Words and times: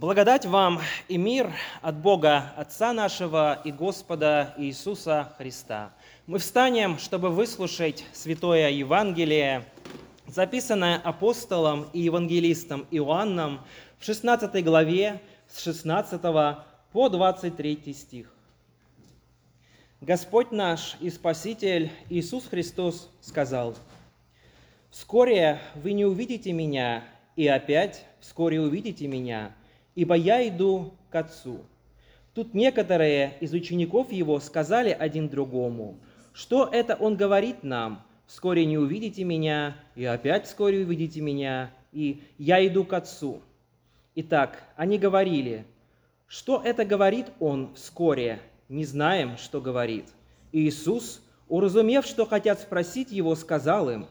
Благодать 0.00 0.46
вам 0.46 0.80
и 1.08 1.18
мир 1.18 1.52
от 1.82 1.98
Бога 1.98 2.54
Отца 2.56 2.94
нашего 2.94 3.60
и 3.66 3.70
Господа 3.70 4.54
Иисуса 4.56 5.34
Христа. 5.36 5.92
Мы 6.26 6.38
встанем, 6.38 6.96
чтобы 6.96 7.28
выслушать 7.28 8.02
Святое 8.14 8.70
Евангелие, 8.70 9.66
записанное 10.26 10.96
апостолом 10.96 11.86
и 11.92 12.00
евангелистом 12.00 12.86
Иоанном 12.90 13.60
в 13.98 14.06
16 14.06 14.64
главе 14.64 15.20
с 15.46 15.60
16 15.62 16.18
по 16.22 17.08
23 17.10 17.92
стих. 17.92 18.32
Господь 20.00 20.50
наш 20.50 20.96
и 21.00 21.10
Спаситель 21.10 21.90
Иисус 22.08 22.46
Христос 22.46 23.10
сказал, 23.20 23.76
«Вскоре 24.90 25.60
вы 25.74 25.92
не 25.92 26.06
увидите 26.06 26.52
Меня, 26.54 27.04
и 27.36 27.46
опять 27.46 28.06
вскоре 28.20 28.62
увидите 28.62 29.06
Меня, 29.06 29.52
ибо 29.94 30.14
я 30.14 30.46
иду 30.48 30.94
к 31.10 31.14
Отцу». 31.14 31.60
Тут 32.34 32.54
некоторые 32.54 33.36
из 33.40 33.52
учеников 33.52 34.12
Его 34.12 34.38
сказали 34.40 34.90
один 34.90 35.28
другому, 35.28 35.98
«Что 36.32 36.68
это 36.70 36.94
Он 36.94 37.16
говорит 37.16 37.64
нам? 37.64 38.02
Вскоре 38.26 38.64
не 38.64 38.78
увидите 38.78 39.24
Меня, 39.24 39.76
и 39.96 40.04
опять 40.04 40.46
вскоре 40.46 40.80
увидите 40.80 41.20
Меня, 41.20 41.72
и 41.92 42.22
я 42.38 42.64
иду 42.66 42.84
к 42.84 42.92
Отцу». 42.92 43.42
Итак, 44.14 44.62
они 44.76 44.98
говорили, 44.98 45.64
«Что 46.26 46.62
это 46.64 46.84
говорит 46.84 47.26
Он 47.40 47.74
вскоре?» 47.74 48.40
не 48.70 48.84
знаем, 48.84 49.36
что 49.36 49.60
говорит. 49.60 50.06
И 50.52 50.60
Иисус, 50.60 51.20
уразумев, 51.48 52.06
что 52.06 52.24
хотят 52.24 52.60
спросить 52.60 53.10
Его, 53.10 53.34
сказал 53.34 53.90
им, 53.90 54.06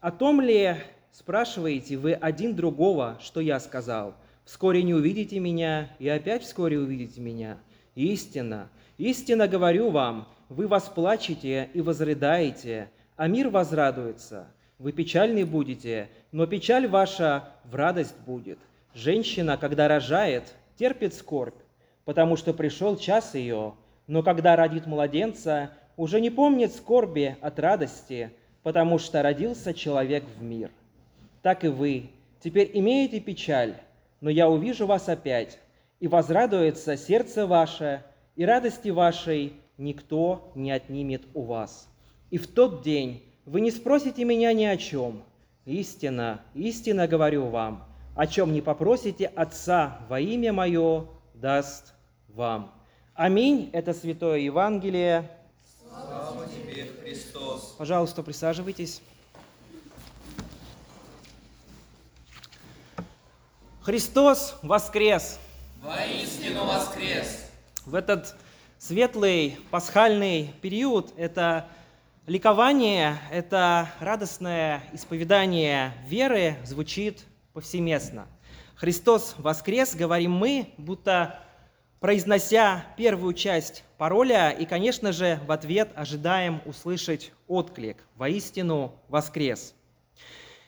«О 0.00 0.10
том 0.10 0.40
ли 0.40 0.74
спрашиваете 1.12 1.96
вы 1.96 2.12
один 2.12 2.56
другого, 2.56 3.16
что 3.20 3.40
я 3.40 3.60
сказал? 3.60 4.16
Вскоре 4.44 4.82
не 4.82 4.94
увидите 4.94 5.38
меня, 5.38 5.90
и 5.98 6.08
опять 6.08 6.42
вскоре 6.42 6.78
увидите 6.78 7.20
меня. 7.20 7.56
Истинно, 7.94 8.68
истинно 8.98 9.48
говорю 9.48 9.90
вам, 9.90 10.28
вы 10.48 10.66
восплачете 10.66 11.70
и 11.72 11.80
возрыдаете, 11.80 12.90
а 13.16 13.26
мир 13.26 13.48
возрадуется. 13.48 14.46
Вы 14.78 14.92
печальны 14.92 15.46
будете, 15.46 16.10
но 16.32 16.46
печаль 16.46 16.88
ваша 16.88 17.48
в 17.64 17.74
радость 17.74 18.16
будет. 18.26 18.58
Женщина, 18.92 19.56
когда 19.56 19.88
рожает, 19.88 20.54
терпит 20.76 21.14
скорбь, 21.14 21.54
потому 22.04 22.36
что 22.36 22.52
пришел 22.52 22.96
час 22.96 23.34
ее, 23.34 23.74
но 24.06 24.22
когда 24.22 24.56
родит 24.56 24.86
младенца, 24.86 25.70
уже 25.96 26.20
не 26.20 26.30
помнит 26.30 26.72
скорби 26.72 27.36
от 27.40 27.58
радости, 27.58 28.30
потому 28.62 28.98
что 28.98 29.22
родился 29.22 29.72
человек 29.72 30.24
в 30.38 30.42
мир. 30.42 30.70
Так 31.42 31.64
и 31.64 31.68
вы 31.68 32.10
теперь 32.40 32.70
имеете 32.74 33.20
печаль, 33.20 33.76
но 34.24 34.30
я 34.30 34.48
увижу 34.48 34.86
вас 34.86 35.10
опять, 35.10 35.58
и 36.00 36.08
возрадуется 36.08 36.96
сердце 36.96 37.46
ваше, 37.46 38.02
и 38.36 38.46
радости 38.46 38.88
вашей 38.88 39.52
никто 39.76 40.50
не 40.54 40.70
отнимет 40.70 41.24
у 41.34 41.42
вас. 41.42 41.90
И 42.30 42.38
в 42.38 42.46
тот 42.46 42.82
день 42.82 43.22
вы 43.44 43.60
не 43.60 43.70
спросите 43.70 44.24
меня 44.24 44.54
ни 44.54 44.64
о 44.64 44.78
чем. 44.78 45.24
Истина, 45.66 46.40
истинно 46.54 47.06
говорю 47.06 47.48
вам, 47.48 47.84
о 48.16 48.26
чем 48.26 48.54
не 48.54 48.62
попросите 48.62 49.26
Отца 49.26 49.98
во 50.08 50.20
имя 50.20 50.54
Мое, 50.54 51.06
даст 51.34 51.92
вам. 52.28 52.72
Аминь. 53.12 53.68
Это 53.74 53.92
Святое 53.92 54.38
Евангелие. 54.38 55.28
Слава 55.82 56.46
тебе, 56.46 56.86
Христос. 57.02 57.74
Пожалуйста, 57.76 58.22
присаживайтесь. 58.22 59.02
Христос 63.84 64.56
воскрес! 64.62 65.38
Воистину 65.82 66.64
воскрес! 66.64 67.50
В 67.84 67.94
этот 67.94 68.34
светлый 68.78 69.58
пасхальный 69.70 70.54
период 70.62 71.12
это 71.18 71.68
ликование, 72.26 73.18
это 73.30 73.90
радостное 74.00 74.82
исповедание 74.94 75.92
веры 76.06 76.56
звучит 76.64 77.26
повсеместно. 77.52 78.26
Христос 78.74 79.34
воскрес, 79.36 79.94
говорим 79.94 80.32
мы, 80.32 80.72
будто 80.78 81.38
произнося 82.00 82.86
первую 82.96 83.34
часть 83.34 83.84
пароля, 83.98 84.48
и, 84.48 84.64
конечно 84.64 85.12
же, 85.12 85.38
в 85.46 85.52
ответ 85.52 85.90
ожидаем 85.94 86.62
услышать 86.64 87.32
отклик 87.48 87.98
«Воистину 88.16 88.94
воскрес». 89.08 89.74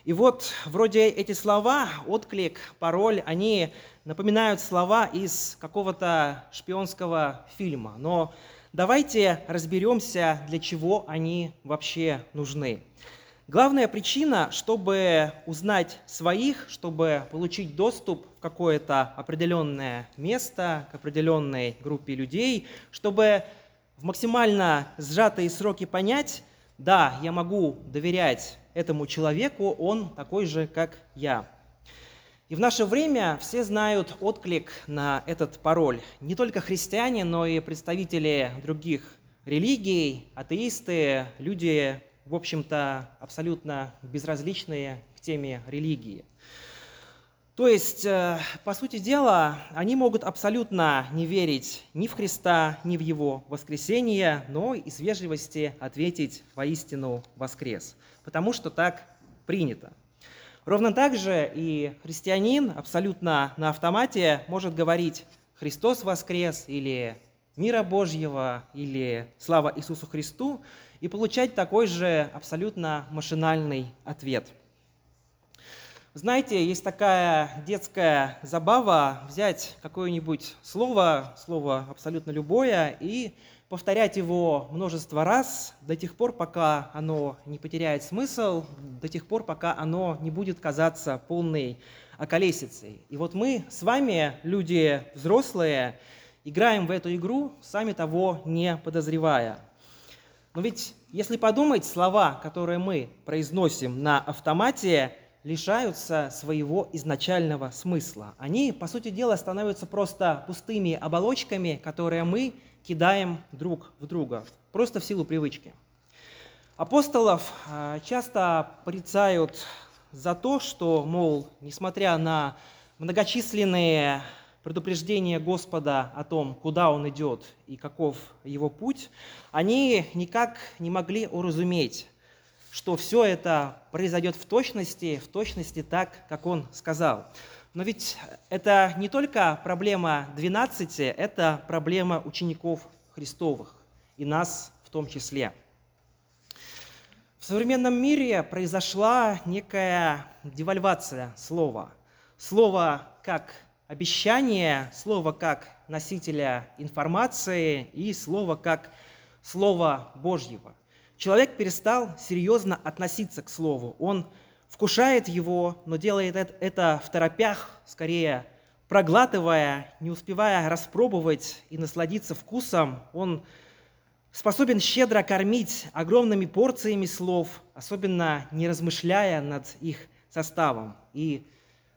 И 0.06 0.12
вот 0.12 0.52
вроде 0.66 1.08
эти 1.08 1.32
слова, 1.32 1.88
отклик, 2.06 2.60
пароль, 2.78 3.24
они 3.26 3.74
напоминают 4.04 4.60
слова 4.60 5.06
из 5.06 5.58
какого-то 5.60 6.44
шпионского 6.52 7.44
фильма. 7.58 7.96
Но 7.98 8.32
давайте 8.72 9.42
разберемся, 9.48 10.40
для 10.48 10.60
чего 10.60 11.04
они 11.08 11.50
вообще 11.64 12.24
нужны. 12.34 12.84
Главная 13.48 13.88
причина, 13.88 14.52
чтобы 14.52 15.32
узнать 15.44 15.98
своих, 16.06 16.66
чтобы 16.68 17.26
получить 17.32 17.74
доступ 17.74 18.28
в 18.36 18.38
какое-то 18.38 19.12
определенное 19.16 20.08
место, 20.16 20.86
к 20.92 20.94
определенной 20.94 21.78
группе 21.80 22.14
людей, 22.14 22.68
чтобы 22.92 23.42
в 23.96 24.04
максимально 24.04 24.86
сжатые 24.98 25.50
сроки 25.50 25.84
понять, 25.84 26.44
да, 26.78 27.18
я 27.22 27.32
могу 27.32 27.78
доверять 27.86 28.56
этому 28.76 29.06
человеку, 29.06 29.70
он 29.70 30.14
такой 30.14 30.44
же, 30.44 30.66
как 30.66 30.98
я. 31.14 31.48
И 32.48 32.54
в 32.54 32.60
наше 32.60 32.84
время 32.84 33.38
все 33.40 33.64
знают 33.64 34.16
отклик 34.20 34.70
на 34.86 35.24
этот 35.26 35.58
пароль. 35.58 36.00
Не 36.20 36.34
только 36.36 36.60
христиане, 36.60 37.24
но 37.24 37.46
и 37.46 37.58
представители 37.58 38.52
других 38.62 39.16
религий, 39.46 40.30
атеисты, 40.34 41.26
люди 41.38 42.00
в 42.26 42.34
общем-то, 42.34 43.08
абсолютно 43.20 43.94
безразличные 44.02 45.02
к 45.16 45.20
теме 45.20 45.62
религии. 45.68 46.24
То 47.56 47.68
есть, 47.68 48.04
э, 48.04 48.38
по 48.64 48.74
сути 48.74 48.98
дела, 48.98 49.56
они 49.74 49.96
могут 49.96 50.24
абсолютно 50.24 51.06
не 51.12 51.24
верить 51.24 51.86
ни 51.94 52.06
в 52.06 52.12
Христа, 52.12 52.78
ни 52.84 52.98
в 52.98 53.00
Его 53.00 53.44
воскресение, 53.48 54.44
но 54.50 54.74
из 54.74 55.00
вежливости 55.00 55.74
ответить 55.80 56.44
воистину 56.54 57.24
воскрес, 57.36 57.96
потому 58.24 58.52
что 58.52 58.68
так 58.68 59.04
принято. 59.46 59.94
Ровно 60.66 60.92
так 60.92 61.16
же 61.16 61.50
и 61.54 61.96
христианин 62.02 62.74
абсолютно 62.76 63.54
на 63.56 63.70
автомате 63.70 64.42
может 64.48 64.74
говорить 64.74 65.24
«Христос 65.54 66.04
воскрес» 66.04 66.64
или 66.66 67.16
«Мира 67.56 67.82
Божьего» 67.82 68.64
или 68.74 69.32
«Слава 69.38 69.72
Иисусу 69.74 70.06
Христу», 70.06 70.60
и 71.00 71.08
получать 71.08 71.54
такой 71.54 71.86
же 71.86 72.28
абсолютно 72.34 73.06
машинальный 73.10 73.86
ответ. 74.04 74.52
Знаете, 76.16 76.64
есть 76.64 76.82
такая 76.82 77.62
детская 77.66 78.38
забава 78.40 79.20
взять 79.28 79.76
какое-нибудь 79.82 80.56
слово, 80.62 81.34
слово 81.36 81.84
абсолютно 81.90 82.30
любое, 82.30 82.96
и 83.00 83.34
повторять 83.68 84.16
его 84.16 84.66
множество 84.70 85.24
раз 85.24 85.74
до 85.82 85.94
тех 85.94 86.14
пор, 86.14 86.32
пока 86.32 86.90
оно 86.94 87.36
не 87.44 87.58
потеряет 87.58 88.02
смысл, 88.02 88.64
до 88.78 89.08
тех 89.08 89.26
пор, 89.26 89.44
пока 89.44 89.76
оно 89.76 90.16
не 90.22 90.30
будет 90.30 90.58
казаться 90.58 91.20
полной 91.28 91.78
околесицей. 92.16 93.02
И 93.10 93.18
вот 93.18 93.34
мы 93.34 93.66
с 93.68 93.82
вами, 93.82 94.38
люди 94.42 95.02
взрослые, 95.14 95.98
играем 96.44 96.86
в 96.86 96.92
эту 96.92 97.14
игру, 97.14 97.52
сами 97.60 97.92
того 97.92 98.40
не 98.46 98.78
подозревая. 98.78 99.58
Но 100.54 100.62
ведь, 100.62 100.94
если 101.12 101.36
подумать, 101.36 101.84
слова, 101.84 102.40
которые 102.42 102.78
мы 102.78 103.10
произносим 103.26 104.02
на 104.02 104.18
автомате, 104.18 105.12
лишаются 105.46 106.28
своего 106.32 106.88
изначального 106.92 107.70
смысла. 107.70 108.34
Они, 108.36 108.72
по 108.72 108.88
сути 108.88 109.10
дела, 109.10 109.36
становятся 109.36 109.86
просто 109.86 110.42
пустыми 110.48 110.94
оболочками, 110.94 111.80
которые 111.84 112.24
мы 112.24 112.52
кидаем 112.82 113.38
друг 113.52 113.92
в 114.00 114.08
друга, 114.08 114.44
просто 114.72 114.98
в 114.98 115.04
силу 115.04 115.24
привычки. 115.24 115.72
Апостолов 116.76 117.52
а, 117.70 118.00
часто 118.00 118.72
порицают 118.84 119.64
за 120.10 120.34
то, 120.34 120.58
что, 120.58 121.04
мол, 121.04 121.48
несмотря 121.60 122.18
на 122.18 122.56
многочисленные 122.98 124.22
предупреждение 124.64 125.38
Господа 125.38 126.10
о 126.16 126.24
том, 126.24 126.56
куда 126.56 126.90
Он 126.90 127.08
идет 127.08 127.44
и 127.68 127.76
каков 127.76 128.16
Его 128.42 128.68
путь, 128.68 129.10
они 129.52 130.10
никак 130.12 130.58
не 130.80 130.90
могли 130.90 131.28
уразуметь, 131.28 132.08
что 132.76 132.94
все 132.96 133.24
это 133.24 133.78
произойдет 133.90 134.36
в 134.36 134.44
точности, 134.44 135.16
в 135.16 135.28
точности 135.28 135.82
так, 135.82 136.28
как 136.28 136.44
Он 136.44 136.68
сказал. 136.72 137.26
Но 137.72 137.82
ведь 137.82 138.18
это 138.50 138.92
не 138.98 139.08
только 139.08 139.58
проблема 139.64 140.28
12, 140.36 141.00
это 141.00 141.64
проблема 141.68 142.20
учеников 142.22 142.86
Христовых 143.14 143.74
и 144.18 144.26
нас 144.26 144.74
в 144.84 144.90
том 144.90 145.06
числе. 145.06 145.54
В 147.38 147.46
современном 147.46 147.94
мире 147.94 148.42
произошла 148.42 149.40
некая 149.46 150.26
девальвация 150.44 151.32
слова. 151.34 151.94
Слово 152.36 153.08
как 153.22 153.54
обещание, 153.88 154.92
слово 154.92 155.32
как 155.32 155.66
носителя 155.88 156.68
информации 156.76 157.88
и 157.94 158.12
слово 158.12 158.54
как 158.54 158.90
Слово 159.42 160.12
Божьего. 160.16 160.74
Человек 161.16 161.56
перестал 161.56 162.10
серьезно 162.18 162.78
относиться 162.84 163.42
к 163.42 163.48
Слову. 163.48 163.96
Он 163.98 164.30
вкушает 164.68 165.28
его, 165.28 165.82
но 165.86 165.96
делает 165.96 166.36
это 166.60 167.00
в 167.04 167.10
торопях, 167.10 167.80
скорее 167.86 168.46
проглатывая, 168.88 169.94
не 170.00 170.10
успевая 170.10 170.68
распробовать 170.68 171.62
и 171.70 171.78
насладиться 171.78 172.34
вкусом. 172.34 173.02
Он 173.12 173.44
способен 174.30 174.78
щедро 174.78 175.22
кормить 175.22 175.86
огромными 175.92 176.46
порциями 176.46 177.06
слов, 177.06 177.62
особенно 177.74 178.46
не 178.52 178.68
размышляя 178.68 179.40
над 179.40 179.64
их 179.80 179.96
составом. 180.28 180.96
И, 181.14 181.46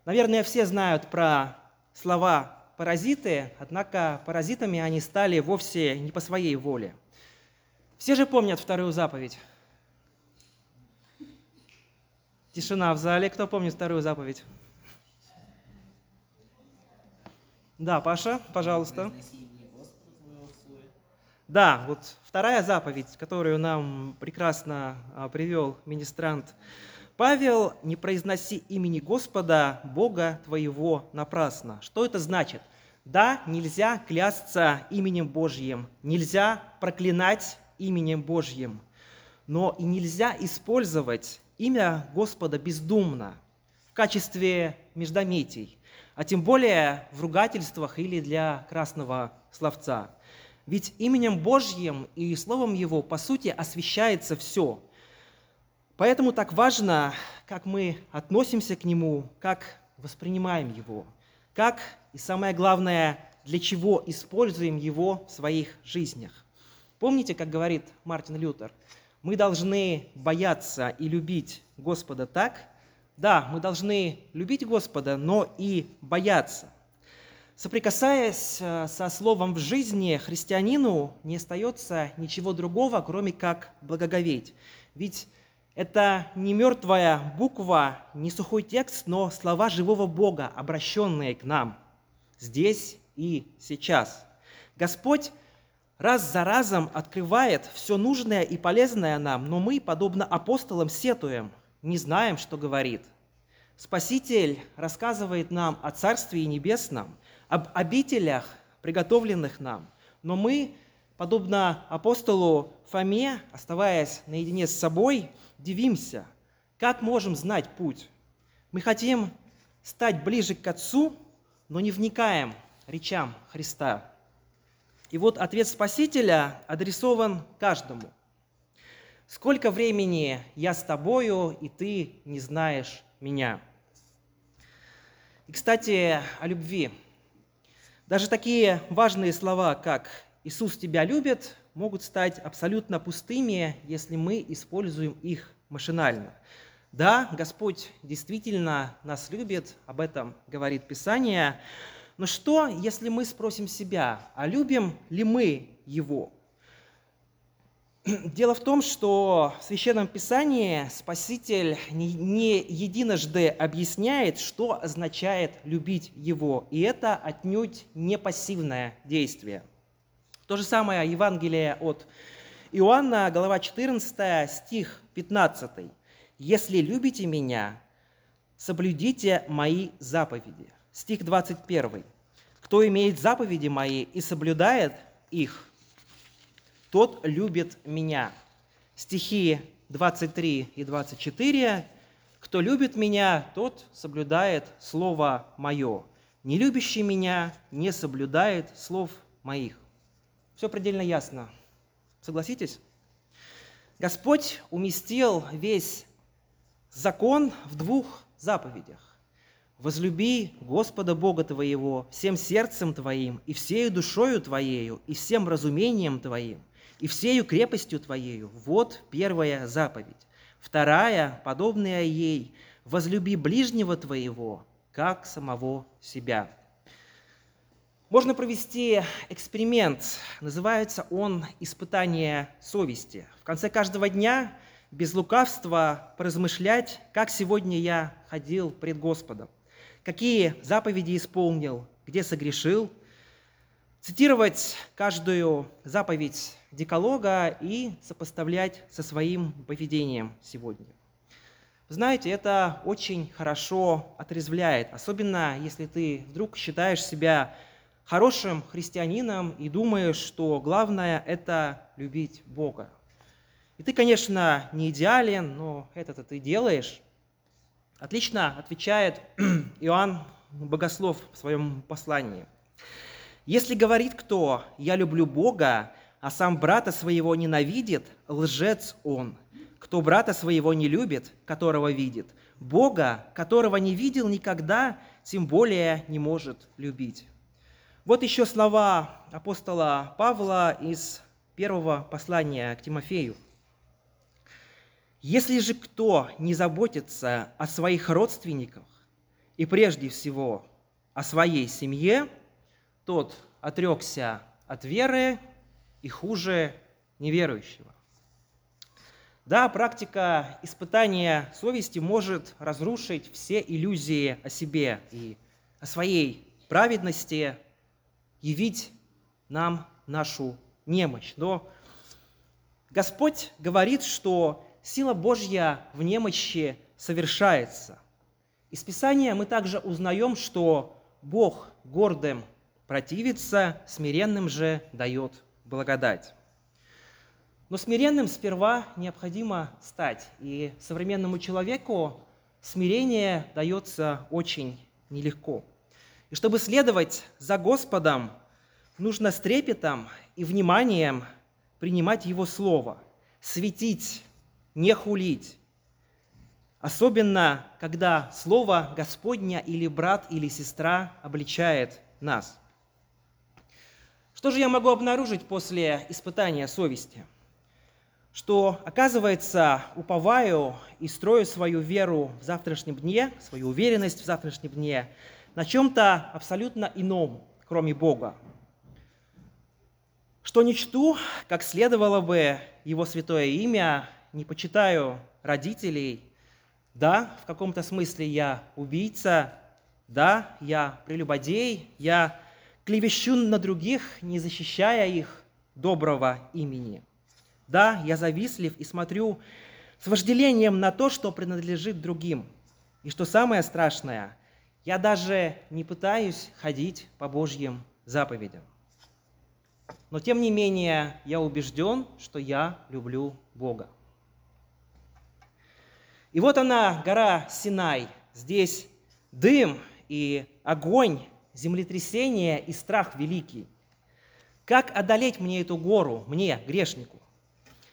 наверное, 0.05 0.43
все 0.43 0.65
знают 0.65 1.07
про 1.07 1.57
слова 1.93 2.63
паразиты, 2.77 3.51
однако 3.59 4.21
паразитами 4.25 4.79
они 4.79 5.01
стали 5.01 5.39
вовсе 5.39 5.99
не 5.99 6.11
по 6.11 6.21
своей 6.21 6.55
воле. 6.55 6.95
Все 7.99 8.15
же 8.15 8.25
помнят 8.25 8.61
вторую 8.61 8.93
заповедь. 8.93 9.37
Тишина 12.53 12.93
в 12.93 12.97
зале. 12.97 13.29
Кто 13.29 13.45
помнит 13.45 13.73
вторую 13.73 14.01
заповедь? 14.01 14.45
Да, 17.77 17.99
Паша, 17.99 18.39
пожалуйста. 18.53 19.11
Да, 21.49 21.83
вот 21.87 21.99
вторая 22.23 22.63
заповедь, 22.63 23.17
которую 23.17 23.59
нам 23.59 24.15
прекрасно 24.19 24.97
а, 25.15 25.27
привел 25.27 25.77
министрант 25.85 26.55
Павел, 27.17 27.73
не 27.83 27.97
произноси 27.97 28.63
имени 28.69 29.01
Господа, 29.01 29.81
Бога 29.83 30.39
твоего 30.45 31.09
напрасно. 31.11 31.79
Что 31.81 32.05
это 32.05 32.17
значит? 32.17 32.61
Да, 33.03 33.41
нельзя 33.45 33.97
клясться 34.07 34.87
именем 34.89 35.27
Божьим, 35.27 35.89
нельзя 36.01 36.63
проклинать 36.79 37.57
именем 37.79 38.21
Божьим, 38.21 38.81
но 39.47 39.75
и 39.79 39.83
нельзя 39.83 40.35
использовать 40.39 41.41
имя 41.57 42.07
Господа 42.13 42.59
бездумно 42.59 43.33
в 43.89 43.93
качестве 43.93 44.77
междометий, 44.93 45.77
а 46.13 46.23
тем 46.23 46.43
более 46.43 47.07
в 47.11 47.21
ругательствах 47.21 47.97
или 47.97 48.19
для 48.19 48.67
красного 48.69 49.33
словца. 49.51 50.11
Ведь 50.67 50.93
именем 50.99 51.39
Божьим 51.39 52.07
и 52.15 52.35
Словом 52.35 52.75
Его, 52.75 53.01
по 53.01 53.17
сути, 53.17 53.47
освящается 53.47 54.35
все– 54.35 54.79
Поэтому 55.99 56.31
так 56.31 56.53
важно, 56.53 57.13
как 57.45 57.65
мы 57.65 57.97
относимся 58.13 58.77
к 58.77 58.85
Нему, 58.85 59.25
как 59.41 59.81
воспринимаем 59.97 60.73
Его, 60.73 61.05
как 61.53 61.81
и 62.13 62.17
самое 62.17 62.53
главное, 62.53 63.19
для 63.43 63.59
чего 63.59 64.01
используем 64.07 64.77
Его 64.77 65.25
в 65.27 65.29
своих 65.29 65.77
жизнях. 65.83 66.45
Помните, 66.99 67.33
как 67.33 67.49
говорит 67.49 67.83
Мартин 68.03 68.35
Лютер, 68.35 68.71
мы 69.23 69.35
должны 69.35 70.09
бояться 70.15 70.89
и 70.89 71.07
любить 71.07 71.63
Господа 71.77 72.27
так, 72.27 72.61
да, 73.17 73.49
мы 73.51 73.59
должны 73.59 74.19
любить 74.33 74.65
Господа, 74.65 75.17
но 75.17 75.53
и 75.57 75.87
бояться. 76.01 76.69
Соприкасаясь 77.55 78.59
э, 78.61 78.87
со 78.87 79.09
словом 79.09 79.53
в 79.53 79.57
жизни, 79.57 80.15
христианину 80.15 81.17
не 81.23 81.35
остается 81.35 82.11
ничего 82.15 82.53
другого, 82.53 83.01
кроме 83.01 83.33
как 83.33 83.73
благоговеть. 83.81 84.53
Ведь 84.95 85.27
это 85.75 86.27
не 86.35 86.53
мертвая 86.53 87.33
буква, 87.37 87.99
не 88.13 88.31
сухой 88.31 88.63
текст, 88.63 89.07
но 89.07 89.29
слова 89.29 89.69
живого 89.69 90.07
Бога, 90.07 90.51
обращенные 90.55 91.35
к 91.35 91.43
нам 91.43 91.77
здесь 92.39 92.97
и 93.15 93.53
сейчас. 93.59 94.25
Господь 94.77 95.31
раз 95.99 96.31
за 96.31 96.43
разом 96.43 96.89
открывает 96.93 97.69
все 97.73 97.97
нужное 97.97 98.41
и 98.41 98.57
полезное 98.57 99.19
нам, 99.19 99.47
но 99.47 99.59
мы, 99.59 99.79
подобно 99.79 100.25
апостолам, 100.25 100.89
сетуем, 100.89 101.51
не 101.81 101.97
знаем, 101.97 102.37
что 102.37 102.57
говорит. 102.57 103.03
Спаситель 103.75 104.59
рассказывает 104.75 105.51
нам 105.51 105.77
о 105.83 105.91
Царстве 105.91 106.45
Небесном, 106.45 107.15
об 107.49 107.67
обителях, 107.73 108.45
приготовленных 108.81 109.59
нам, 109.59 109.87
но 110.23 110.35
мы, 110.35 110.73
подобно 111.17 111.85
апостолу 111.89 112.73
Фоме, 112.87 113.41
оставаясь 113.51 114.21
наедине 114.25 114.67
с 114.67 114.75
собой, 114.75 115.29
дивимся, 115.57 116.25
как 116.77 117.01
можем 117.01 117.35
знать 117.35 117.69
путь. 117.77 118.09
Мы 118.71 118.79
хотим 118.81 119.31
стать 119.83 120.23
ближе 120.23 120.55
к 120.55 120.65
Отцу, 120.65 121.15
но 121.67 121.81
не 121.81 121.91
вникаем 121.91 122.53
речам 122.87 123.35
Христа. 123.49 124.08
И 125.09 125.17
вот 125.17 125.37
ответ 125.37 125.67
Спасителя 125.67 126.63
адресован 126.67 127.43
каждому. 127.59 128.13
«Сколько 129.27 129.71
времени 129.71 130.39
я 130.55 130.73
с 130.73 130.83
тобою, 130.83 131.57
и 131.61 131.69
ты 131.69 132.21
не 132.25 132.39
знаешь 132.39 133.03
меня?» 133.19 133.61
И, 135.47 135.51
кстати, 135.51 136.19
о 136.39 136.47
любви. 136.47 136.91
Даже 138.05 138.29
такие 138.29 138.81
важные 138.89 139.33
слова, 139.33 139.73
как 139.75 140.09
«Иисус 140.43 140.77
тебя 140.77 141.03
любит», 141.03 141.55
могут 141.73 142.03
стать 142.03 142.39
абсолютно 142.39 142.99
пустыми, 142.99 143.77
если 143.85 144.15
мы 144.15 144.45
используем 144.47 145.13
их 145.23 145.51
машинально. 145.69 146.33
Да, 146.91 147.29
Господь 147.33 147.91
действительно 148.03 148.97
нас 149.03 149.29
любит, 149.31 149.75
об 149.85 150.01
этом 150.01 150.35
говорит 150.47 150.87
Писание, 150.87 151.59
но 152.19 152.27
что, 152.27 152.67
если 152.67 153.09
мы 153.09 153.25
спросим 153.25 153.67
себя, 153.67 154.29
а 154.35 154.45
любим 154.45 154.95
ли 155.09 155.23
мы 155.23 155.79
Его? 155.87 156.31
Дело 158.05 158.53
в 158.53 158.59
том, 158.59 158.83
что 158.83 159.55
в 159.59 159.63
Священном 159.63 160.07
Писании 160.07 160.87
Спаситель 160.93 161.79
не 161.89 162.59
единожды 162.61 163.47
объясняет, 163.47 164.37
что 164.37 164.79
означает 164.79 165.53
любить 165.63 166.11
Его, 166.15 166.67
и 166.69 166.81
это 166.81 167.15
отнюдь 167.15 167.87
не 167.95 168.19
пассивное 168.19 168.93
действие– 169.05 169.63
то 170.49 170.57
же 170.57 170.63
самое 170.63 171.07
Евангелие 171.07 171.75
от 171.75 172.07
Иоанна, 172.71 173.29
глава 173.29 173.59
14, 173.59 174.49
стих 174.49 174.99
15. 175.13 175.91
«Если 176.39 176.77
любите 176.79 177.27
меня, 177.27 177.79
соблюдите 178.57 179.45
мои 179.47 179.91
заповеди». 179.99 180.73
Стих 180.99 181.23
21. 181.23 182.03
«Кто 182.59 182.85
имеет 182.85 183.21
заповеди 183.21 183.69
мои 183.69 184.03
и 184.03 184.19
соблюдает 184.19 184.91
их, 185.31 185.65
тот 186.91 187.25
любит 187.25 187.77
меня». 187.85 188.33
Стихи 188.95 189.61
23 189.87 190.73
и 190.75 190.83
24. 190.83 191.87
«Кто 192.41 192.59
любит 192.59 192.97
меня, 192.97 193.49
тот 193.55 193.85
соблюдает 193.93 194.65
слово 194.77 195.47
мое. 195.55 196.03
Не 196.43 196.57
любящий 196.57 197.01
меня 197.01 197.55
не 197.71 197.93
соблюдает 197.93 198.77
слов 198.77 199.09
моих». 199.41 199.79
Все 200.57 200.67
предельно 200.67 201.01
ясно. 201.01 201.49
Согласитесь? 202.19 202.77
Господь 203.99 204.61
уместил 204.69 205.45
весь 205.53 206.05
закон 206.91 207.53
в 207.67 207.75
двух 207.77 208.25
заповедях. 208.37 209.08
«Возлюби 209.79 210.53
Господа 210.59 211.15
Бога 211.15 211.43
твоего 211.43 212.05
всем 212.11 212.35
сердцем 212.35 212.93
твоим, 212.93 213.41
и 213.45 213.53
всею 213.53 213.89
душою 213.91 214.41
твоею, 214.41 215.01
и 215.07 215.13
всем 215.13 215.47
разумением 215.47 216.19
твоим, 216.19 216.61
и 216.99 217.07
всею 217.07 217.45
крепостью 217.45 217.99
твоею». 218.01 218.51
Вот 218.65 219.01
первая 219.09 219.67
заповедь. 219.67 220.27
Вторая, 220.59 221.41
подобная 221.45 222.03
ей, 222.03 222.53
«Возлюби 222.83 223.35
ближнего 223.35 223.95
твоего, 223.95 224.65
как 224.91 225.25
самого 225.25 225.85
себя». 226.01 226.51
Можно 228.09 228.33
провести 228.33 229.01
эксперимент. 229.29 230.19
Называется 230.41 231.05
он 231.11 231.45
«Испытание 231.59 232.49
совести». 232.59 233.27
В 233.39 233.43
конце 233.43 233.69
каждого 233.69 234.09
дня 234.09 234.51
без 234.91 235.13
лукавства 235.13 236.15
поразмышлять, 236.17 236.99
как 237.13 237.29
сегодня 237.29 237.77
я 237.79 238.15
ходил 238.27 238.71
пред 238.71 238.99
Господом, 238.99 239.47
какие 240.09 240.55
заповеди 240.63 241.15
исполнил, 241.15 241.85
где 242.07 242.23
согрешил, 242.23 242.91
цитировать 244.01 244.75
каждую 244.95 245.67
заповедь 245.83 246.55
декалога 246.71 247.55
и 247.61 247.91
сопоставлять 248.01 248.81
со 248.89 249.03
своим 249.03 249.51
поведением 249.67 250.33
сегодня. 250.41 250.87
знаете, 251.89 252.31
это 252.31 252.81
очень 252.85 253.31
хорошо 253.37 254.15
отрезвляет, 254.17 254.91
особенно 254.93 255.59
если 255.59 255.85
ты 255.85 256.25
вдруг 256.29 256.57
считаешь 256.57 257.05
себя 257.05 257.55
хорошим 258.03 258.63
христианином 258.63 259.51
и 259.59 259.69
думаешь, 259.69 260.17
что 260.17 260.59
главное– 260.59 261.23
это 261.27 261.87
любить 261.97 262.41
Бога. 262.47 262.89
И 263.77 263.83
ты, 263.83 263.93
конечно, 263.93 264.71
не 264.73 264.89
идеален, 264.89 265.55
но 265.55 265.87
это-то 265.93 266.23
ты 266.23 266.39
делаешь. 266.39 266.99
Отлично 267.99 268.57
отвечает 268.57 269.21
Иоанн 269.81 270.19
богослов 270.51 271.17
в 271.33 271.37
своем 271.37 271.81
послании. 271.81 272.45
Если 273.45 273.75
говорит 273.75 274.13
кто 274.13 274.63
«я 274.77 274.95
люблю 274.95 275.25
Бога», 275.25 275.91
а 276.21 276.31
сам 276.31 276.57
брата 276.59 276.91
своего 276.91 277.35
ненавидит, 277.35 278.05
лжец 278.27 278.95
он. 279.03 279.35
Кто 279.79 280.01
брата 280.01 280.33
своего 280.33 280.73
не 280.73 280.87
любит, 280.87 281.33
которого 281.45 281.91
видит, 281.91 282.27
Бога, 282.59 283.25
которого 283.33 283.77
не 283.77 283.95
видел 283.95 284.27
никогда, 284.27 284.97
тем 285.23 285.47
более 285.47 286.03
не 286.07 286.19
может 286.19 286.67
любить. 286.77 287.27
Вот 288.05 288.23
еще 288.23 288.45
слова 288.45 289.23
апостола 289.31 290.15
Павла 290.17 290.71
из 290.71 291.21
первого 291.55 292.07
послания 292.09 292.75
к 292.75 292.81
Тимофею. 292.81 293.35
«Если 295.21 295.59
же 295.59 295.73
кто 295.73 296.29
не 296.39 296.53
заботится 296.53 297.53
о 297.57 297.67
своих 297.67 298.09
родственниках 298.09 298.85
и 299.57 299.65
прежде 299.65 300.09
всего 300.09 300.65
о 301.13 301.23
своей 301.23 301.67
семье, 301.67 302.29
тот 303.05 303.35
отрекся 303.61 304.41
от 304.67 304.85
веры 304.85 305.39
и 306.01 306.07
хуже 306.07 306.73
неверующего. 307.17 307.93
Да, 309.45 309.67
практика 309.67 310.59
испытания 310.61 311.51
совести 311.55 311.97
может 311.97 312.55
разрушить 312.59 313.31
все 313.33 313.59
иллюзии 313.59 314.37
о 314.43 314.49
себе 314.49 315.01
и 315.11 315.37
о 315.79 315.87
своей 315.87 316.47
праведности, 316.67 317.57
явить 318.41 318.91
нам 319.49 319.87
нашу 320.05 320.55
немощь. 320.85 321.33
Но 321.35 321.67
Господь 322.91 323.51
говорит, 323.57 324.03
что 324.03 324.63
сила 324.89 325.13
Божья 325.13 325.81
в 325.93 326.01
немощи 326.01 326.77
совершается. 326.97 327.99
Из 328.71 328.83
Писания 328.83 329.35
мы 329.35 329.45
также 329.45 329.77
узнаем, 329.77 330.35
что 330.35 331.03
Бог 331.21 331.69
гордым 331.83 332.43
противится, 332.87 333.81
смиренным 333.87 334.49
же 334.49 334.81
дает 334.91 335.43
благодать. 335.65 336.33
Но 337.69 337.77
смиренным 337.77 338.27
сперва 338.27 338.87
необходимо 338.97 339.69
стать. 339.79 340.27
И 340.39 340.73
современному 340.79 341.37
человеку 341.37 342.19
смирение 342.61 343.45
дается 343.53 344.25
очень 344.31 344.79
нелегко. 345.11 345.63
И 346.31 346.35
чтобы 346.35 346.57
следовать 346.57 347.25
за 347.37 347.59
Господом, 347.59 348.31
нужно 348.97 349.31
с 349.31 349.39
трепетом 349.39 350.09
и 350.35 350.43
вниманием 350.43 351.25
принимать 351.79 352.25
Его 352.25 352.47
Слово, 352.47 352.97
светить, 353.39 354.23
не 354.75 354.93
хулить. 354.93 355.57
Особенно, 356.79 357.65
когда 357.79 358.31
Слово 358.31 358.93
Господня 358.95 359.59
или 359.59 359.87
брат 359.87 360.27
или 360.29 360.47
сестра 360.47 361.13
обличает 361.21 361.99
нас. 362.21 362.57
Что 364.33 364.51
же 364.51 364.59
я 364.59 364.69
могу 364.69 364.89
обнаружить 364.89 365.45
после 365.45 366.05
испытания 366.09 366.67
совести? 366.67 367.25
что, 368.39 368.79
оказывается, 368.85 369.83
уповаю 369.95 370.75
и 370.99 371.07
строю 371.07 371.45
свою 371.45 371.79
веру 371.79 372.31
в 372.39 372.43
завтрашнем 372.43 372.95
дне, 372.95 373.33
свою 373.39 373.69
уверенность 373.69 374.21
в 374.21 374.25
завтрашнем 374.25 374.71
дне 374.71 375.09
на 375.55 375.65
чем-то 375.65 376.29
абсолютно 376.33 376.91
ином, 376.95 377.43
кроме 377.67 377.93
Бога. 377.93 378.35
Что 380.41 380.61
не 380.61 380.73
чту, 380.73 381.17
как 381.47 381.63
следовало 381.63 382.21
бы 382.21 382.59
Его 382.85 383.05
святое 383.05 383.45
имя, 383.45 384.09
не 384.33 384.45
почитаю 384.45 385.19
родителей. 385.43 386.23
Да, 386.93 387.35
в 387.43 387.45
каком-то 387.45 387.83
смысле 387.83 388.27
я 388.27 388.63
убийца, 388.75 389.53
да, 390.07 390.57
я 390.59 391.01
прелюбодей, 391.05 391.89
я 391.97 392.39
клевещу 392.83 393.35
на 393.35 393.59
других, 393.59 394.21
не 394.21 394.39
защищая 394.39 395.07
их 395.07 395.43
доброго 395.75 396.39
имени– 396.53 397.03
да, 397.69 398.01
я 398.03 398.17
завистлив 398.17 398.75
и 398.77 398.83
смотрю 398.83 399.39
с 399.99 400.07
вожделением 400.07 400.79
на 400.79 400.91
то, 400.91 401.09
что 401.09 401.31
принадлежит 401.31 402.01
другим. 402.01 402.45
И 403.03 403.11
что 403.11 403.25
самое 403.25 403.61
страшное, 403.61 404.35
я 404.85 404.97
даже 404.97 405.55
не 405.69 405.83
пытаюсь 405.83 406.49
ходить 406.61 407.07
по 407.19 407.29
Божьим 407.29 407.83
заповедям. 408.05 408.63
Но 410.09 410.19
тем 410.19 410.41
не 410.41 410.49
менее, 410.49 411.15
я 411.25 411.39
убежден, 411.39 412.07
что 412.17 412.39
я 412.39 412.79
люблю 412.89 413.35
Бога. 413.53 413.87
И 416.31 416.39
вот 416.39 416.57
она, 416.57 417.01
гора 417.03 417.47
Синай. 417.49 418.07
Здесь 418.33 418.87
дым 419.31 419.79
и 420.07 420.45
огонь, 420.63 421.25
землетрясение 421.53 422.63
и 422.63 422.71
страх 422.71 423.15
великий. 423.15 423.67
Как 424.65 424.95
одолеть 424.95 425.39
мне 425.39 425.61
эту 425.61 425.77
гору, 425.77 426.23
мне, 426.27 426.61
грешнику? 426.67 427.17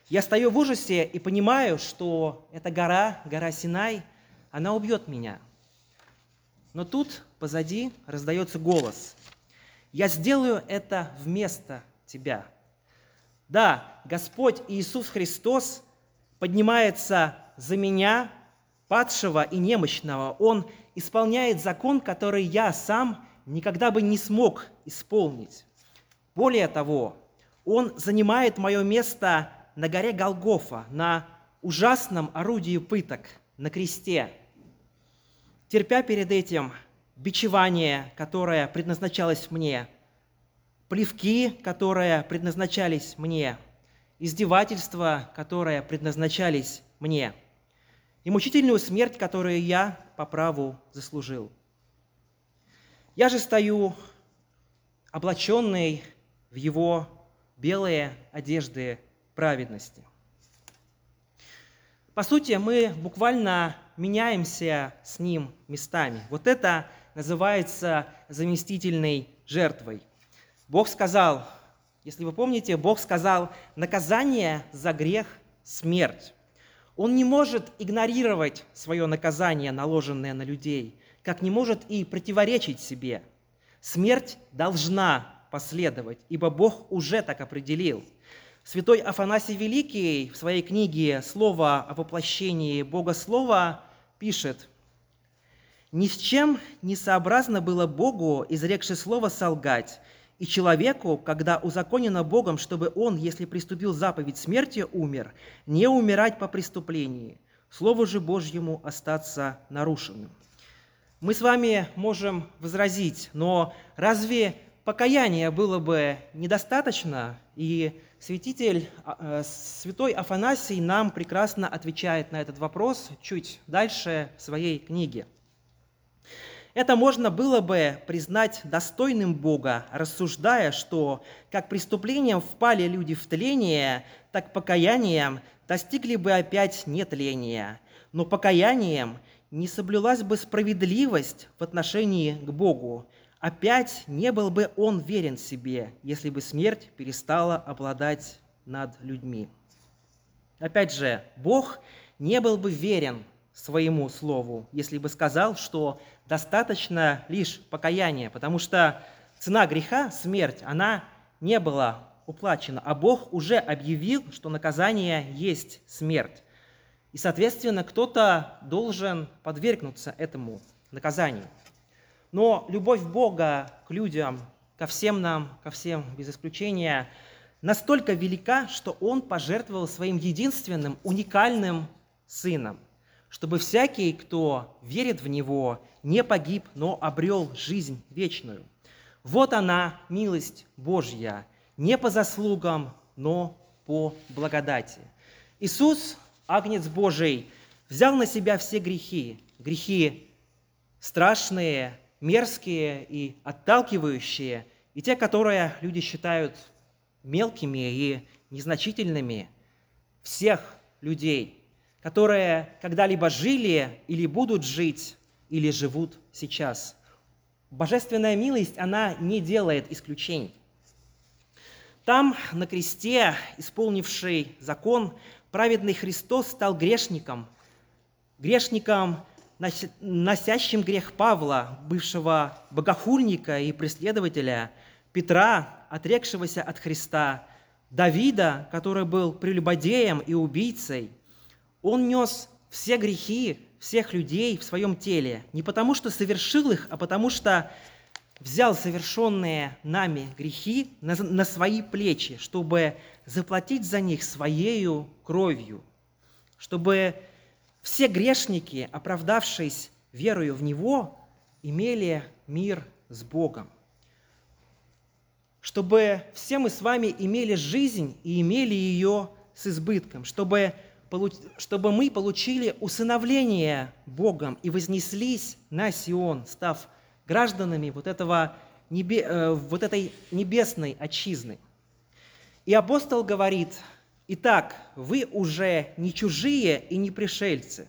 Я 0.08 0.22
стою 0.22 0.50
в 0.50 0.58
ужасе 0.58 1.04
и 1.04 1.18
понимаю, 1.18 1.78
что 1.78 2.46
эта 2.52 2.70
гора, 2.70 3.22
гора 3.24 3.50
Синай, 3.50 4.02
она 4.50 4.74
убьет 4.74 5.08
меня. 5.08 5.40
Но 6.74 6.84
тут 6.84 7.22
позади 7.38 7.92
раздается 8.06 8.58
голос. 8.58 9.16
Я 9.92 10.08
сделаю 10.08 10.62
это 10.68 11.10
вместо 11.20 11.82
тебя. 12.04 12.46
Да, 13.48 14.00
Господь 14.04 14.62
Иисус 14.68 15.08
Христос 15.08 15.82
поднимается 16.38 17.38
за 17.56 17.76
меня, 17.76 18.30
падшего 18.88 19.42
и 19.42 19.58
немощного. 19.58 20.32
Он 20.38 20.68
исполняет 20.94 21.60
закон, 21.60 22.00
который 22.00 22.44
я 22.44 22.72
сам 22.72 23.26
никогда 23.46 23.90
бы 23.90 24.02
не 24.02 24.18
смог 24.18 24.66
исполнить. 24.84 25.64
Более 26.34 26.68
того, 26.68 27.16
Он 27.64 27.92
занимает 27.96 28.58
мое 28.58 28.82
место 28.82 29.52
на 29.74 29.88
горе 29.88 30.12
Голгофа, 30.12 30.86
на 30.90 31.26
ужасном 31.62 32.30
орудии 32.34 32.78
пыток, 32.78 33.22
на 33.56 33.70
кресте, 33.70 34.30
терпя 35.68 36.02
перед 36.02 36.30
этим 36.30 36.72
бичевание, 37.16 38.12
которое 38.16 38.68
предназначалось 38.68 39.50
мне, 39.50 39.88
плевки, 40.88 41.50
которые 41.50 42.22
предназначались 42.22 43.14
мне, 43.18 43.56
издевательства, 44.18 45.30
которые 45.34 45.82
предназначались 45.82 46.82
мне, 47.00 47.34
и 48.26 48.30
мучительную 48.30 48.80
смерть, 48.80 49.18
которую 49.18 49.62
я 49.62 49.96
по 50.16 50.26
праву 50.26 50.76
заслужил. 50.90 51.52
Я 53.14 53.28
же 53.28 53.38
стою, 53.38 53.94
облаченный 55.12 56.02
в 56.50 56.56
его 56.56 57.06
белые 57.56 58.12
одежды 58.32 58.98
праведности. 59.36 60.02
По 62.14 62.24
сути, 62.24 62.54
мы 62.54 62.92
буквально 62.96 63.76
меняемся 63.96 64.92
с 65.04 65.20
Ним 65.20 65.54
местами. 65.68 66.20
Вот 66.28 66.48
это 66.48 66.88
называется 67.14 68.08
заместительной 68.28 69.28
жертвой. 69.46 70.02
Бог 70.66 70.88
сказал, 70.88 71.48
если 72.02 72.24
вы 72.24 72.32
помните, 72.32 72.76
Бог 72.76 72.98
сказал, 72.98 73.52
наказание 73.76 74.64
за 74.72 74.92
грех– 74.92 75.28
смерть. 75.62 76.34
Он 76.96 77.14
не 77.14 77.24
может 77.24 77.72
игнорировать 77.78 78.64
свое 78.72 79.06
наказание, 79.06 79.72
наложенное 79.72 80.34
на 80.34 80.42
людей, 80.42 80.98
как 81.22 81.42
не 81.42 81.50
может 81.50 81.84
и 81.88 82.04
противоречить 82.04 82.80
себе. 82.80 83.22
Смерть 83.80 84.38
должна 84.52 85.44
последовать, 85.50 86.18
ибо 86.28 86.50
Бог 86.50 86.90
уже 86.90 87.22
так 87.22 87.40
определил– 87.40 88.04
Святой 88.66 88.98
Афанасий 88.98 89.54
Великий 89.54 90.28
в 90.28 90.36
своей 90.36 90.60
книге 90.60 91.22
«Слово 91.22 91.82
о 91.82 91.94
воплощении 91.94 92.82
Бога 92.82 93.14
Слова» 93.14 93.84
пишет, 94.18 94.68
«Ни 95.92 96.08
с 96.08 96.16
чем 96.16 96.58
не 96.82 96.96
сообразно 96.96 97.60
было 97.60 97.86
Богу, 97.86 98.44
изрекши 98.48 98.96
слово, 98.96 99.28
солгать, 99.28 100.00
и 100.38 100.46
человеку, 100.46 101.16
когда 101.16 101.58
узаконено 101.58 102.24
Богом, 102.24 102.58
чтобы 102.58 102.92
он, 102.94 103.16
если 103.16 103.44
приступил 103.44 103.92
заповедь 103.92 104.36
смерти, 104.36 104.86
умер, 104.92 105.32
не 105.66 105.88
умирать 105.88 106.38
по 106.38 106.48
преступлении, 106.48 107.40
Слову 107.68 108.06
же 108.06 108.20
Божьему 108.20 108.80
остаться 108.84 109.58
нарушенным». 109.70 110.30
Мы 111.20 111.34
с 111.34 111.40
вами 111.40 111.88
можем 111.96 112.50
возразить, 112.60 113.30
но 113.32 113.74
разве 113.96 114.54
покаяния 114.84 115.50
было 115.50 115.78
бы 115.78 116.18
недостаточно, 116.34 117.38
и 117.56 118.00
Святитель, 118.18 118.88
а, 119.04 119.16
э, 119.20 119.42
святой 119.44 120.12
Афанасий 120.12 120.80
нам 120.80 121.10
прекрасно 121.10 121.68
отвечает 121.68 122.32
на 122.32 122.40
этот 122.40 122.58
вопрос 122.58 123.10
чуть 123.20 123.60
дальше 123.66 124.30
в 124.38 124.42
своей 124.42 124.78
книге. 124.78 125.26
Это 126.76 126.94
можно 126.94 127.30
было 127.30 127.62
бы 127.62 127.98
признать 128.06 128.60
достойным 128.64 129.34
Бога, 129.34 129.86
рассуждая, 129.92 130.72
что 130.72 131.24
как 131.50 131.70
преступлением 131.70 132.42
впали 132.42 132.82
люди 132.82 133.14
в 133.14 133.26
тление, 133.26 134.04
так 134.30 134.52
покаянием 134.52 135.40
достигли 135.66 136.16
бы 136.16 136.32
опять 136.32 136.86
нетления. 136.86 137.80
Но 138.12 138.26
покаянием 138.26 139.16
не 139.50 139.68
соблюлась 139.68 140.22
бы 140.22 140.36
справедливость 140.36 141.48
в 141.58 141.64
отношении 141.64 142.32
к 142.32 142.50
Богу, 142.50 143.06
опять 143.40 144.04
не 144.06 144.30
был 144.30 144.50
бы 144.50 144.70
он 144.76 145.00
верен 145.00 145.38
себе, 145.38 145.94
если 146.02 146.28
бы 146.28 146.42
смерть 146.42 146.90
перестала 146.94 147.56
обладать 147.56 148.38
над 148.66 149.00
людьми. 149.00 149.48
Опять 150.58 150.92
же, 150.92 151.24
Бог 151.38 151.78
не 152.18 152.38
был 152.42 152.58
бы 152.58 152.70
верен 152.70 153.24
своему 153.56 154.10
слову, 154.10 154.68
если 154.70 154.98
бы 154.98 155.08
сказал, 155.08 155.56
что 155.56 155.98
достаточно 156.26 157.24
лишь 157.28 157.58
покаяния, 157.70 158.28
потому 158.28 158.58
что 158.58 159.02
цена 159.38 159.66
греха, 159.66 160.10
смерть, 160.10 160.58
она 160.62 161.04
не 161.40 161.58
была 161.58 162.10
уплачена, 162.26 162.82
а 162.84 162.94
Бог 162.94 163.32
уже 163.32 163.56
объявил, 163.56 164.30
что 164.30 164.50
наказание 164.50 165.32
есть 165.32 165.80
смерть. 165.86 166.42
И, 167.12 167.18
соответственно, 167.18 167.82
кто-то 167.82 168.58
должен 168.60 169.26
подвергнуться 169.42 170.14
этому 170.18 170.60
наказанию. 170.90 171.46
Но 172.32 172.66
любовь 172.68 173.00
Бога 173.00 173.70
к 173.88 173.90
людям, 173.90 174.38
ко 174.76 174.86
всем 174.86 175.22
нам, 175.22 175.58
ко 175.64 175.70
всем 175.70 176.04
без 176.18 176.28
исключения, 176.28 177.08
настолько 177.62 178.12
велика, 178.12 178.68
что 178.68 178.98
Он 179.00 179.22
пожертвовал 179.22 179.88
своим 179.88 180.18
единственным, 180.18 180.98
уникальным 181.04 181.86
Сыном, 182.26 182.78
чтобы 183.36 183.58
всякий, 183.58 184.14
кто 184.14 184.78
верит 184.80 185.20
в 185.20 185.28
Него, 185.28 185.78
не 186.02 186.24
погиб, 186.24 186.64
но 186.74 186.96
обрел 187.02 187.54
жизнь 187.54 188.02
вечную. 188.08 188.64
Вот 189.24 189.52
она, 189.52 190.00
милость 190.08 190.64
Божья, 190.78 191.46
не 191.76 191.98
по 191.98 192.08
заслугам, 192.08 192.96
но 193.14 193.54
по 193.84 194.14
благодати. 194.30 195.00
Иисус, 195.60 196.16
Агнец 196.46 196.88
Божий, 196.88 197.50
взял 197.90 198.16
на 198.16 198.24
себя 198.24 198.56
все 198.56 198.78
грехи, 198.78 199.38
грехи 199.58 200.30
страшные, 200.98 202.00
мерзкие 202.22 203.04
и 203.06 203.36
отталкивающие, 203.44 204.66
и 204.94 205.02
те, 205.02 205.14
которые 205.14 205.76
люди 205.82 206.00
считают 206.00 206.56
мелкими 207.22 207.92
и 207.92 208.28
незначительными, 208.48 209.50
всех 210.22 210.74
людей, 211.02 211.55
которые 212.06 212.68
когда-либо 212.82 213.28
жили 213.28 213.98
или 214.06 214.26
будут 214.26 214.62
жить, 214.62 215.16
или 215.48 215.72
живут 215.72 216.16
сейчас. 216.30 216.94
Божественная 217.72 218.36
милость, 218.36 218.78
она 218.78 219.14
не 219.14 219.40
делает 219.40 219.90
исключений. 219.90 220.54
Там, 222.04 222.36
на 222.52 222.68
кресте, 222.68 223.34
исполнивший 223.58 224.56
закон, 224.60 225.14
праведный 225.50 225.94
Христос 225.94 226.46
стал 226.46 226.76
грешником, 226.76 227.48
грешником, 228.38 229.24
носящим 230.00 230.82
грех 230.82 231.12
Павла, 231.12 231.80
бывшего 231.88 232.56
богохульника 232.70 233.58
и 233.58 233.72
преследователя, 233.72 234.70
Петра, 235.12 235.86
отрекшегося 235.90 236.62
от 236.62 236.78
Христа, 236.78 237.48
Давида, 237.90 238.68
который 238.70 239.04
был 239.04 239.32
прелюбодеем 239.32 240.20
и 240.20 240.34
убийцей. 240.34 241.10
Он 241.86 242.08
нес 242.08 242.48
все 242.68 242.96
грехи 242.96 243.60
всех 243.78 244.12
людей 244.12 244.58
в 244.58 244.64
своем 244.64 244.96
теле, 244.96 245.44
не 245.52 245.62
потому 245.62 245.94
что 245.94 246.10
совершил 246.10 246.72
их, 246.72 246.88
а 246.90 246.96
потому 246.96 247.30
что 247.30 247.70
взял 248.40 248.74
совершенные 248.74 249.78
нами 249.84 250.34
грехи 250.36 250.90
на, 251.00 251.14
на 251.14 251.44
свои 251.44 251.82
плечи, 251.82 252.38
чтобы 252.38 252.96
заплатить 253.24 253.84
за 253.84 254.00
них 254.00 254.24
своею 254.24 255.08
кровью, 255.22 255.80
чтобы 256.58 257.14
все 257.82 258.08
грешники, 258.08 258.88
оправдавшись 258.90 259.92
верою 260.10 260.56
в 260.56 260.64
Него, 260.64 261.16
имели 261.62 262.24
мир 262.48 262.84
с 263.10 263.22
Богом. 263.22 263.70
Чтобы 265.60 266.24
все 266.34 266.58
мы 266.58 266.70
с 266.70 266.82
вами 266.82 267.14
имели 267.16 267.54
жизнь 267.54 268.16
и 268.24 268.40
имели 268.40 268.74
ее 268.74 269.30
с 269.54 269.68
избытком, 269.68 270.24
чтобы, 270.24 270.74
чтобы 271.58 271.92
мы 271.92 272.10
получили 272.10 272.74
усыновление 272.80 273.92
Богом 274.06 274.58
и 274.62 274.70
вознеслись 274.70 275.56
на 275.70 275.90
Сион, 275.90 276.46
став 276.46 276.88
гражданами 277.26 277.90
вот, 277.90 278.06
этого, 278.06 278.56
э, 278.90 279.50
вот 279.52 279.82
этой 279.82 280.12
небесной 280.30 280.96
отчизны. 280.98 281.58
И 282.64 282.74
апостол 282.74 283.22
говорит, 283.22 283.78
итак, 284.26 284.74
вы 284.96 285.28
уже 285.30 285.92
не 285.96 286.12
чужие 286.12 286.84
и 286.88 286.96
не 286.96 287.10
пришельцы, 287.10 287.88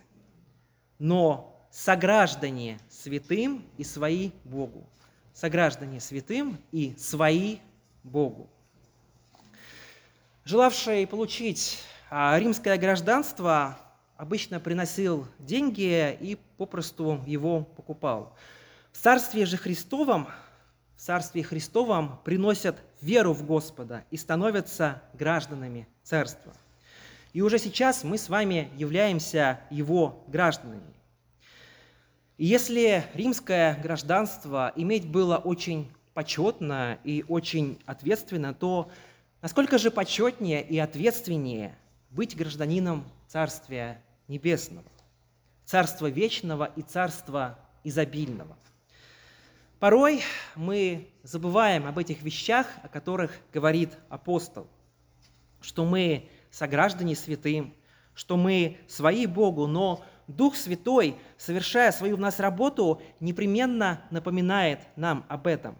но 0.99 1.67
сограждане 1.71 2.80
святым 2.89 3.65
и 3.77 3.84
свои 3.84 4.32
Богу. 4.43 4.88
Сограждане 5.34 5.99
святым 5.99 6.58
и 6.71 6.95
свои 6.97 7.58
Богу. 8.03 8.49
Желавший 10.45 11.06
получить 11.06 11.80
римское 12.10 12.78
гражданство 12.78 13.78
обычно 14.15 14.60
приносил 14.60 15.28
деньги 15.39 16.17
и 16.20 16.38
попросту 16.58 17.22
его 17.26 17.63
покупал. 17.63 18.36
В 18.91 18.98
Царстве 18.98 19.46
же 19.46 19.58
Христовом, 19.58 20.28
в 20.96 21.02
Царстве 21.02 21.43
Христовом 21.43 22.20
приносят 22.24 22.78
веру 23.02 23.34
в 23.34 23.46
Господа 23.46 24.06
и 24.10 24.17
становятся 24.17 25.02
гражданами 25.13 25.88
Царства. 26.04 26.54
И 27.34 27.41
уже 27.41 27.60
сейчас 27.60 28.04
мы 28.04 28.17
с 28.17 28.30
вами 28.30 28.72
являемся 28.76 29.60
Его 29.70 30.24
гражданами. 30.28 30.96
И 32.38 32.46
если 32.46 33.04
римское 33.13 33.80
гражданство 33.82 34.72
иметь 34.76 35.08
было 35.08 35.38
очень 35.38 35.91
почетно 36.13 36.98
и 37.04 37.26
очень 37.28 37.80
ответственно, 37.86 38.54
то 38.54 38.89
насколько 39.41 39.78
же 39.78 39.91
почетнее 39.91 40.63
и 40.63 40.80
ответственнее 40.80 41.78
быть 42.10 42.36
гражданином 42.36 43.06
Царствия 43.28 44.02
Небесного, 44.28 44.89
Царства 45.65 46.08
Вечного 46.08 46.72
и 46.76 46.82
Царства 46.82 47.60
Изобильного– 47.84 48.58
Порой 49.80 50.24
мы 50.56 51.08
забываем 51.22 51.86
об 51.86 52.00
этих 52.00 52.24
вещах, 52.24 52.65
о 52.82 52.88
которых 52.88 53.32
говорит 53.54 53.91
апостол, 54.10 54.65
что 55.62 55.86
мы 55.86 56.30
сограждане 56.50 57.15
святым, 57.15 57.76
что 58.15 58.38
мы 58.38 58.80
свои 58.88 59.28
Богу, 59.28 59.67
но 59.67 60.04
Дух 60.26 60.56
Святой, 60.56 61.15
совершая 61.38 61.91
свою 61.91 62.17
в 62.17 62.20
нас 62.20 62.39
работу, 62.39 63.04
непременно 63.20 64.02
напоминает 64.10 64.80
нам 64.96 65.26
об 65.30 65.46
этом. 65.46 65.78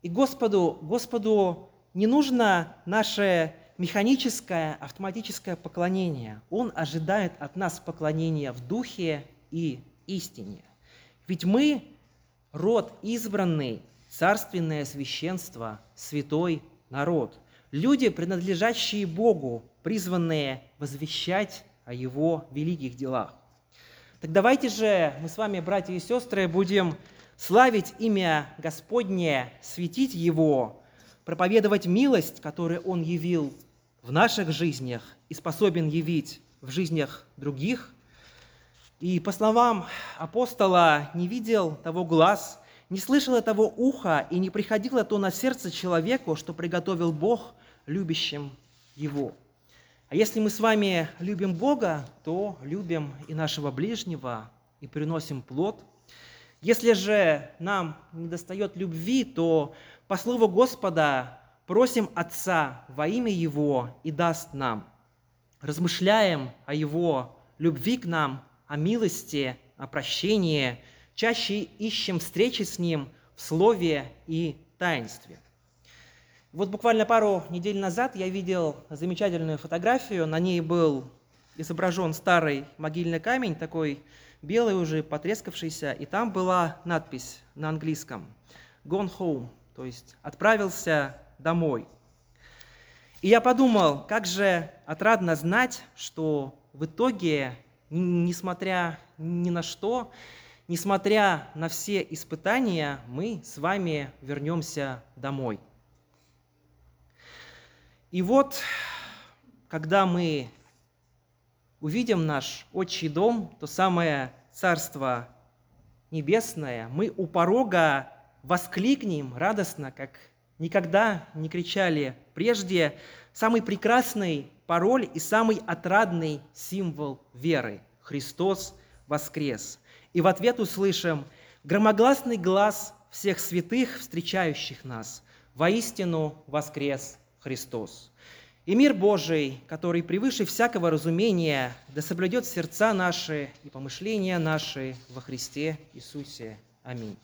И 0.00 0.08
Господу, 0.08 0.78
Господу 0.80 1.70
не 1.92 2.06
нужно 2.06 2.74
наше 2.86 3.54
механическое, 3.80 4.74
автоматическое 4.74 5.56
поклонение. 5.56 6.42
Он 6.50 6.70
ожидает 6.74 7.32
от 7.40 7.56
нас 7.56 7.80
поклонения 7.80 8.52
в 8.52 8.60
духе 8.60 9.24
и 9.50 9.80
истине. 10.06 10.62
Ведь 11.26 11.44
мы 11.44 11.82
род 12.52 12.92
избранный, 13.00 13.80
царственное 14.10 14.84
священство, 14.84 15.80
святой 15.94 16.62
народ. 16.90 17.40
Люди, 17.70 18.10
принадлежащие 18.10 19.06
Богу, 19.06 19.64
призванные 19.82 20.62
возвещать 20.78 21.64
о 21.86 21.94
Его 21.94 22.44
великих 22.50 22.96
делах. 22.96 23.34
Так 24.20 24.30
давайте 24.30 24.68
же 24.68 25.14
мы 25.22 25.28
с 25.30 25.38
вами, 25.38 25.60
братья 25.60 25.94
и 25.94 26.00
сестры, 26.00 26.48
будем 26.48 26.96
славить 27.38 27.94
имя 27.98 28.46
Господне, 28.58 29.50
светить 29.62 30.12
Его, 30.12 30.82
проповедовать 31.24 31.86
милость, 31.86 32.42
которую 32.42 32.82
Он 32.82 33.00
явил 33.00 33.54
в 34.02 34.12
наших 34.12 34.50
жизнях 34.52 35.02
и 35.28 35.34
способен 35.34 35.88
явить 35.88 36.40
в 36.60 36.70
жизнях 36.70 37.26
других– 37.36 37.94
и 39.00 39.18
по 39.18 39.32
словам 39.32 39.86
апостола, 40.18 41.10
не 41.14 41.26
видел 41.26 41.74
того 41.76 42.04
глаз, 42.04 42.60
не 42.90 42.98
слышало 42.98 43.40
того 43.40 43.72
уха, 43.74 44.26
и 44.30 44.38
не 44.38 44.50
приходило 44.50 45.04
то 45.04 45.16
на 45.16 45.30
сердце 45.30 45.70
человеку, 45.70 46.36
что 46.36 46.52
приготовил 46.52 47.10
Бог 47.10 47.54
любящим 47.86 48.52
его. 48.94 49.32
А 50.10 50.16
если 50.16 50.38
мы 50.38 50.50
с 50.50 50.60
вами 50.60 51.08
любим 51.18 51.54
Бога, 51.54 52.04
то 52.24 52.58
любим 52.62 53.14
и 53.26 53.32
нашего 53.32 53.70
ближнего, 53.70 54.50
и 54.82 54.86
приносим 54.86 55.40
плод. 55.40 55.82
Если 56.60 56.92
же 56.92 57.50
нам 57.58 57.96
не 58.12 58.28
достает 58.28 58.76
любви, 58.76 59.24
то 59.24 59.74
по 60.08 60.18
слову 60.18 60.46
Господа 60.46 61.39
просим 61.70 62.10
Отца 62.16 62.84
во 62.88 63.06
имя 63.06 63.30
Его 63.30 63.96
и 64.02 64.10
даст 64.10 64.54
нам. 64.54 64.90
Размышляем 65.60 66.50
о 66.66 66.74
Его 66.74 67.38
любви 67.58 67.96
к 67.96 68.06
нам 68.06 68.44
о 68.66 68.76
милости, 68.76 69.56
о 69.76 69.86
прощении, 69.86 70.82
чаще 71.14 71.60
ищем 71.60 72.18
встречи 72.18 72.64
с 72.64 72.80
Ним 72.80 73.08
в 73.36 73.40
слове 73.40 74.10
и 74.26 74.56
таинстве. 74.78 75.38
Вот 76.50 76.70
буквально 76.70 77.06
пару 77.06 77.44
недель 77.50 77.78
назад 77.78 78.16
я 78.16 78.28
видел 78.28 78.74
замечательную 78.90 79.56
фотографию. 79.56 80.26
На 80.26 80.40
ней 80.40 80.60
был 80.60 81.08
изображен 81.56 82.14
старый 82.14 82.64
могильный 82.78 83.20
камень, 83.20 83.54
такой 83.54 84.02
белый 84.42 84.74
уже, 84.74 85.04
потрескавшийся, 85.04 85.92
и 85.92 86.04
там 86.04 86.32
была 86.32 86.80
надпись 86.84 87.38
на 87.54 87.68
английском 87.68 88.26
«Gone 88.84 89.08
home», 89.16 89.48
то 89.76 89.84
есть 89.84 90.16
«отправился 90.22 91.16
домой». 91.42 91.86
И 93.22 93.28
я 93.28 93.40
подумал, 93.40 94.06
как 94.06 94.24
же 94.24 94.70
отрадно 94.86 95.36
знать, 95.36 95.84
что 95.94 96.58
в 96.72 96.86
итоге, 96.86 97.54
несмотря 97.90 98.98
ни 99.18 99.50
на 99.50 99.62
что, 99.62 100.10
несмотря 100.68 101.48
на 101.54 101.68
все 101.68 102.06
испытания, 102.08 103.00
мы 103.08 103.42
с 103.44 103.58
вами 103.58 104.10
вернемся 104.22 105.02
домой. 105.16 105.60
И 108.10 108.22
вот, 108.22 108.62
когда 109.68 110.06
мы 110.06 110.48
увидим 111.80 112.26
наш 112.26 112.66
отчий 112.72 113.08
дом, 113.08 113.54
то 113.60 113.66
самое 113.66 114.32
Царство 114.52 115.28
Небесное, 116.10 116.88
мы 116.88 117.12
у 117.16 117.26
порога 117.26 118.10
воскликнем 118.42 119.36
радостно, 119.36 119.92
как 119.92 120.18
никогда 120.60 121.26
не 121.34 121.48
кричали 121.48 122.14
прежде, 122.34 122.96
самый 123.32 123.62
прекрасный 123.62 124.48
пароль 124.66 125.10
и 125.12 125.18
самый 125.18 125.60
отрадный 125.66 126.40
символ 126.54 127.20
веры– 127.34 127.80
Христос 128.02 128.74
воскрес. 129.08 129.80
И 130.12 130.20
в 130.20 130.26
ответ 130.26 130.60
услышим 130.60 131.24
громогласный 131.64 132.36
глаз 132.36 132.94
всех 133.10 133.40
святых, 133.40 133.98
встречающих 133.98 134.84
нас. 134.84 135.22
Воистину 135.54 136.36
воскрес 136.46 137.18
Христос. 137.40 138.10
И 138.66 138.74
мир 138.74 138.94
Божий, 138.94 139.60
который 139.66 140.02
превыше 140.02 140.44
всякого 140.44 140.90
разумения, 140.90 141.72
да 141.88 142.02
соблюдет 142.02 142.46
сердца 142.46 142.92
наши 142.92 143.50
и 143.64 143.68
помышления 143.68 144.38
наши 144.38 144.96
во 145.08 145.20
Христе 145.20 145.78
Иисусе. 145.94 146.56
Аминь. 146.84 147.16